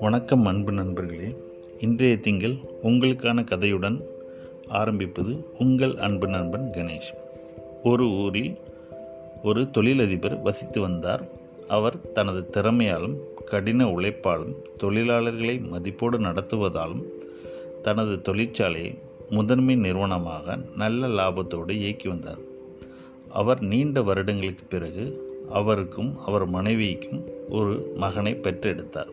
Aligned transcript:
வணக்கம் 0.00 0.46
அன்பு 0.46 0.72
நண்பர்களே. 0.72 1.34
இன்றைய 1.80 2.16
திங்கள் 2.16 2.54
உங்களுக்கான 2.82 3.44
கதையுடன் 3.44 4.04
ஆரம்பிப்பது 4.68 5.36
உங்கள் 5.58 5.96
அன்பு 5.96 6.26
நண்பன் 6.26 6.70
கணேஷ். 6.72 7.14
ஒரு 7.82 8.10
ஊரில் 8.10 8.56
ஒரு 9.42 9.70
தொழிலதிபர் 9.70 10.42
வசித்து 10.42 10.80
வந்தார். 10.80 11.28
அவர் 11.68 12.12
தனது 12.12 12.50
திறமையாலும் 12.50 13.16
கடின 13.44 13.86
உழைப்பாலும் 13.86 14.54
தொழிலாளர்களை 14.82 15.60
மதிப்போடு 15.60 16.18
நடத்துவதாலும் 16.18 17.02
தனது 17.82 18.34
தொழிற்சாலையை 18.34 18.98
முதன்மை 19.30 19.74
நிறுவனமாக 19.74 20.58
நல்ல 20.76 21.06
லாபத்தோடு 21.06 21.70
இயக்கி 21.70 22.08
வந்தார். 22.08 22.48
அவர் 23.32 23.60
நீண்ட 23.60 24.02
வருடங்களுக்கு 24.02 24.64
பிறகு 24.64 25.28
அவருக்கும் 25.52 26.18
அவர் 26.18 26.46
மனைவிக்கும் 26.46 27.24
ஒரு 27.48 27.92
மகனை 27.96 28.32
பெற்றெடுத்தார். 28.32 29.10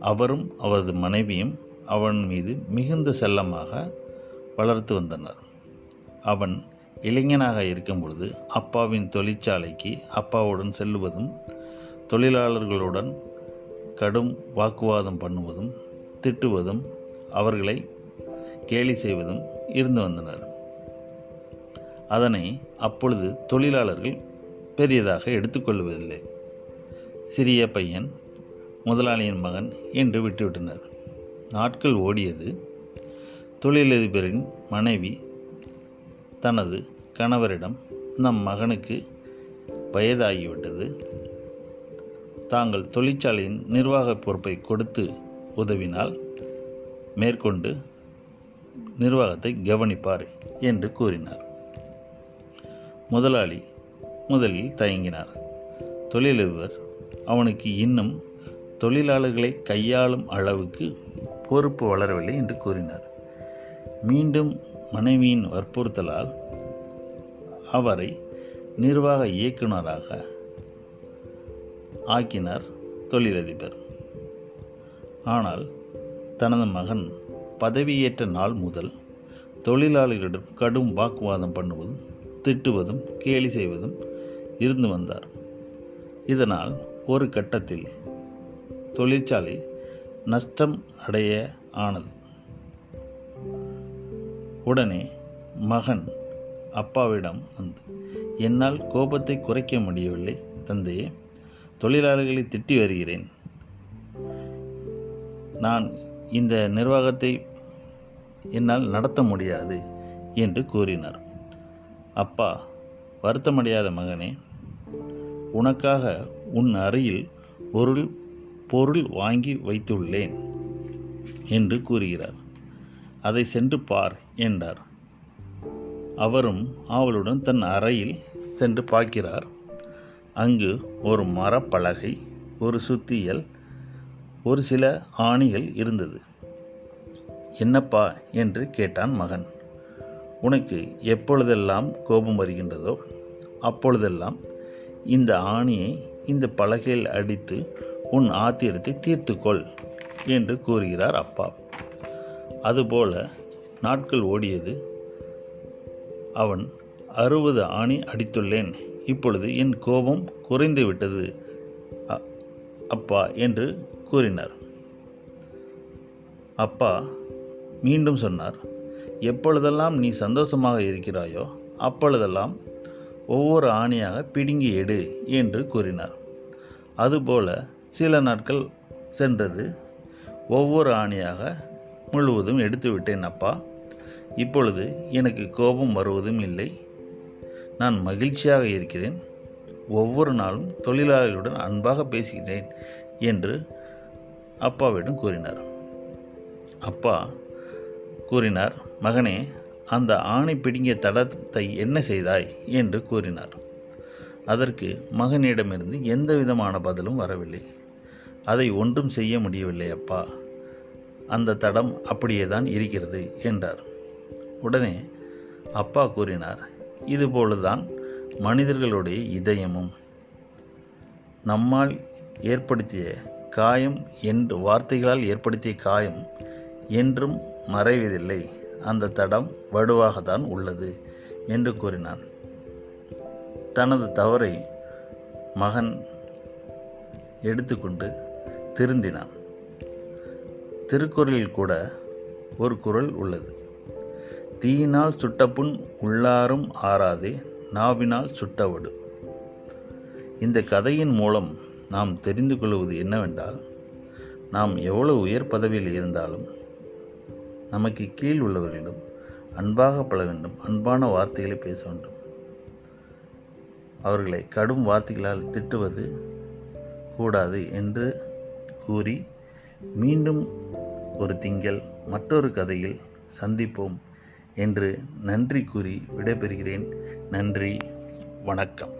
அவரும் 0.00 0.54
அவரது 0.58 0.92
மனைவியும் 0.92 1.58
அவன் 1.86 2.24
மீது 2.24 2.58
மிகுந்த 2.68 3.12
செல்லமாக 3.12 3.92
வளர்த்து 4.56 4.94
வந்தனர். 4.94 5.36
அவன் 6.22 6.62
இளைஞனாக 7.02 7.64
இருக்கும் 7.64 8.00
பொழுது 8.00 8.34
அப்பாவின் 8.48 9.08
தொழிற்சாலைக்கு 9.08 9.98
அப்பாவுடன் 10.08 10.72
செல்லுவதும் 10.78 11.30
தொழிலாளர்களுடன் 12.08 13.14
கடும் 13.94 14.36
வாக்குவாதம் 14.54 15.18
பண்ணுவதும் 15.18 15.70
திட்டுவதும் 16.22 16.82
அவர்களை 17.32 17.90
கேலி 18.66 18.94
செய்வதும் 18.94 19.40
இருந்து 19.68 20.00
வந்தனர். 20.00 20.55
அதனை 22.08 22.60
அப்பொழுது 22.78 23.46
தொழிலாளர்கள் 23.46 24.18
பெரியதாக 24.76 25.30
எடுத்துக்கொள்வதில்லை. 25.30 26.22
சிறிய 27.24 27.70
பையன் 27.70 28.10
முதலாளியின் 28.84 29.38
மகன் 29.38 29.72
என்று 29.92 30.28
விட்டுவிட்டனர். 30.28 30.80
நாட்கள் 31.50 31.92
ஓடியது. 31.92 32.56
தொழிலதிபரின் 33.62 34.48
மனைவி 34.70 35.20
தனது 36.40 36.84
கணவரிடம் 37.18 37.74
நம் 38.16 38.36
மகனுக்கு 38.36 39.06
வயதாகிவிட்டது. 39.92 40.94
தாங்கள் 42.48 42.90
தொழிற்சாலையின் 42.90 43.64
நிர்வாக 43.68 44.14
பொறுப்பை 44.14 44.60
கொடுத்து 44.60 45.10
உதவினால் 45.56 46.18
மேற்கொண்டு 47.14 47.76
நிர்வாகத்தை 48.98 49.62
கவனிப்பார் 49.62 50.26
என்று 50.60 50.92
கூறினார். 50.92 51.45
முதலாளி 53.10 53.62
முதலில் 54.28 54.74
தயங்கினார். 54.74 55.28
தொழிலதிபர் 56.08 56.72
அவனுக்கு 57.24 57.76
இன்னும் 57.76 58.22
தொழிலாளர்களை 58.78 59.62
கையாளும் 59.62 60.28
அளவுக்கு 60.28 60.98
பொறுப்பு 61.48 61.96
வளரவில்லை 61.96 62.34
என்று 62.34 62.56
கூறினார். 62.56 63.04
மீண்டும் 64.02 64.60
மனைவியின் 64.92 65.46
வற்புறுத்தலால் 65.46 66.32
அவரை 67.72 68.18
நிர்வாக 68.76 69.26
இயக்குநராக 69.26 70.24
ஆக்கினார் 72.06 72.62
தொழிலதிபர். 73.08 73.76
ஆனால் 75.24 75.66
தனது 76.36 76.64
மகன் 76.64 77.12
பதவியேற்ற 77.60 78.26
நாள் 78.26 78.52
முதல் 78.52 78.92
தொழிலாளர்களிடம் 79.64 80.54
கடும் 80.54 80.92
வாக்குவாதம் 80.92 81.52
பண்ணுவதும் 81.52 82.14
திட்டுவதும் 82.46 83.16
கேலி 83.16 83.48
செய்வதும் 83.48 83.94
இருந்து 84.58 84.88
வந்தார். 84.88 85.26
இதனால் 86.26 86.74
ஒரு 87.06 87.28
கட்டத்தில் 87.28 87.86
தொழிற்சாலை 88.94 89.66
நஷ்டம் 90.24 90.84
அடைய 91.06 91.50
ஆனது. 91.70 92.10
உடனே 94.64 95.10
மகன் 95.56 96.04
அப்பாவிடம் 96.72 97.42
வந்து 97.56 97.80
என்னால் 98.38 98.86
கோபத்தை 98.86 99.40
குறைக்க 99.40 99.78
முடியவில்லை 99.78 100.38
தந்தையே. 100.64 101.12
தொழிலாளர்களை 101.80 102.42
திட்டி 102.44 102.78
வருகிறேன். 102.78 103.26
நான் 105.60 105.92
இந்த 106.30 106.68
நிர்வாகத்தை 106.68 107.46
என்னால் 108.50 108.88
நடத்த 108.88 109.22
முடியாது 109.22 109.80
என்று 110.34 110.64
கூறினார். 110.64 111.20
அப்பா 112.16 112.64
வருத்தமடையாத 113.22 113.90
மகனே 113.90 114.38
உனக்காக 115.52 116.26
உன் 116.52 116.74
அறையில் 116.74 117.28
ஒரு 117.72 118.24
பொருள் 118.68 119.06
வாங்கி 119.08 119.54
வைத்துள்ளேன் 119.54 120.34
என்று 121.48 121.82
கூறுகிறார். 121.82 122.32
அதை 123.22 123.44
சென்று 123.44 123.80
பார் 123.80 124.18
என்றார். 124.36 124.78
அவரும் 126.16 126.74
ஆவலுடன் 126.88 127.42
தன் 127.42 127.62
அறையில் 127.62 128.18
சென்று 128.52 128.84
பார்க்கிறார். 128.84 129.46
அங்கு 130.34 130.98
ஒரு 131.02 131.22
மரப்பலகை 131.22 132.18
ஒரு 132.58 132.80
சுத்தியல் 132.88 133.46
ஒரு 134.44 134.62
சில 134.62 135.02
ஆணிகள் 135.18 135.76
இருந்தது. 135.76 136.20
என்னப்பா? 137.58 138.14
என்று 138.32 138.70
கேட்டான் 138.70 139.14
மகன். 139.14 139.46
உனக்கு 140.40 140.96
எப்பொழுதெல்லாம் 141.00 142.02
கோபம் 142.02 142.38
வருகின்றதோ 142.38 142.96
அப்பொழுதெல்லாம் 143.60 144.36
இந்த 145.04 145.38
ஆணியை 145.38 145.98
இந்த 146.26 146.46
பலகையில் 146.46 147.06
அடித்து 147.06 147.76
உன் 148.10 148.30
ஆத்திரத்தை 148.30 148.96
தீர்த்துக்கொள் 149.06 149.66
என்று 150.26 150.60
கூறுகிறார் 150.60 151.14
அப்பா. 151.14 151.52
அதுபோல 152.62 153.28
நாட்கள் 153.82 154.20
ஓடியது. 154.20 154.76
அவன் 156.34 156.68
அறுபது 157.14 157.64
ஆணி 157.64 157.98
அடித்துள்ளேன். 157.98 158.74
இப்பொழுது 159.06 159.56
என் 159.56 159.78
கோபம் 159.78 160.30
குறைந்து 160.48 160.86
விட்டது 160.86 161.34
அப்பா 162.88 163.26
என்று 163.26 163.88
கூறினார். 164.10 164.50
அப்பா 166.56 167.04
மீண்டும் 167.82 168.16
சொன்னார் 168.16 168.74
எப்பொழுதெல்லாம் 169.20 169.98
நீ 169.98 170.10
சந்தோஷமாக 170.10 170.80
இருக்கிறாயோ 170.80 171.46
அப்பொழுதெல்லாம் 171.76 172.56
ஒவ்வொரு 173.26 173.68
ஆணியாக 173.68 174.24
பிடுங்கி 174.32 174.74
எடு 174.74 175.22
என்று 175.26 175.66
கூறினார். 175.66 176.12
அதுபோல 176.94 177.66
சில 177.88 178.20
நாட்கள் 178.20 178.66
சென்றது. 179.10 179.74
ஒவ்வொரு 180.48 180.90
ஆணியாக 180.90 181.56
முழுவதும் 182.12 182.58
எடுத்து 182.58 182.90
விட்டேன் 182.90 183.22
அப்பா. 183.22 183.60
இப்பொழுது 184.36 184.96
எனக்கு 185.10 185.50
கோபம் 185.50 185.92
வருவதும் 185.92 186.38
இல்லை. 186.38 186.80
நான் 187.78 188.02
மகிழ்ச்சியாக 188.02 188.66
இருக்கிறேன். 188.66 189.22
ஒவ்வொரு 189.88 190.32
நாளும் 190.32 190.70
தொழிலாளிகளுடன் 190.82 191.54
அன்பாக 191.54 192.04
பேசுகிறேன் 192.04 192.64
என்று 193.18 193.66
அப்பாவிடம் 194.58 195.14
கூறினார். 195.14 195.58
அப்பா 196.80 197.28
கூறினார் 198.26 198.74
மகனே 199.02 199.48
அந்த 199.86 200.18
ஆணை 200.18 200.56
பிடுங்கிய 200.56 200.94
தடத்தை 200.94 201.76
என்ன 201.76 202.00
செய்தாய்? 202.00 202.54
என்று 202.66 203.02
கூறினார். 203.02 203.48
அதற்கு 204.46 205.08
மகனிடமிருந்து 205.18 206.02
எந்த 206.02 206.36
விதமான 206.36 206.80
பதிலும் 206.80 207.16
வரவில்லை. 207.16 207.62
அதை 208.44 208.70
ஒன்றும் 208.70 209.08
செய்ய 209.08 209.40
முடியவில்லை 209.40 209.90
அப்பா. 209.90 210.26
அந்த 211.28 211.54
தடம் 211.54 212.04
அப்படியே 212.04 212.46
தான் 212.46 212.66
இருக்கிறது 212.66 213.34
என்றார். 213.42 213.78
உடனே 214.62 215.00
அப்பா 215.72 216.06
கூறினார் 216.06 216.58
இதுபோலதான் 217.06 217.88
மனிதர்களுடைய 218.38 219.40
இதயமும். 219.40 219.90
நம்மால் 221.44 222.00
ஏற்படுத்திய 222.40 223.14
காயம் 223.50 224.06
என்று 224.20 224.58
வார்த்தைகளால் 224.58 225.24
ஏற்படுத்திய 225.24 225.74
காயம் 225.74 226.26
என்றும் 226.88 227.40
மறைவதில்லை. 227.72 228.48
அந்த 228.84 229.08
தடம் 229.08 229.50
வடுவாகத்தான் 229.72 230.44
உள்ளது 230.44 230.94
என்று 231.46 231.76
கூறினான். 231.76 232.18
தனது 233.72 234.12
தவறை 234.12 234.64
மகன் 235.54 236.06
எடுத்துக்கொண்டு 237.42 238.12
திருந்தினான். 238.74 239.32
திருக்குறளில் 240.86 241.50
கூட 241.50 241.92
ஒரு 242.58 242.78
குரல் 242.78 243.10
உள்ளது. 243.10 243.54
தீயினால் 244.58 245.12
சுட்டப்புண் 245.12 245.80
உள்ளாரும் 246.02 246.68
ஆறாதே 246.82 247.42
நாவினால் 247.72 248.30
சுட்டவடு 248.30 248.90
இந்த 250.40 250.62
கதையின் 250.62 251.10
மூலம் 251.10 251.58
நாம் 251.90 252.20
தெரிந்து 252.20 252.58
கொள்வது 252.58 252.96
என்னவென்றால் 252.96 253.60
நாம் 254.50 254.76
எவ்வளவு 254.76 255.18
உயர் 255.18 255.46
பதவியில் 255.46 255.92
இருந்தாலும் 255.92 256.46
நமக்கு 257.70 258.12
கீழ் 258.14 258.40
உள்ளவர்களிடம் 258.40 259.02
அன்பாக 259.56 260.02
பழ 260.02 260.24
வேண்டும். 260.24 260.60
அன்பான 260.60 261.06
வார்த்தைகளை 261.06 261.58
பேச 261.58 261.84
வேண்டும். 261.84 262.14
அவர்களை 264.02 264.48
கடும் 264.48 264.82
வார்த்தைகளால் 264.82 265.50
திட்டுவது 265.50 266.18
கூடாது 267.16 267.72
என்று 267.72 268.20
கூறி 268.86 269.24
மீண்டும் 269.94 270.48
ஒரு 271.16 271.38
திங்கள் 271.38 271.82
மற்றொரு 272.06 272.52
கதையில் 272.52 273.00
சந்திப்போம் 273.40 273.96
என்று 274.54 274.98
நன்றி 275.22 275.64
கூறி 275.64 276.02
விடைபெறுகிறேன். 276.18 276.96
நன்றி. 277.30 277.76
வணக்கம். 278.44 278.94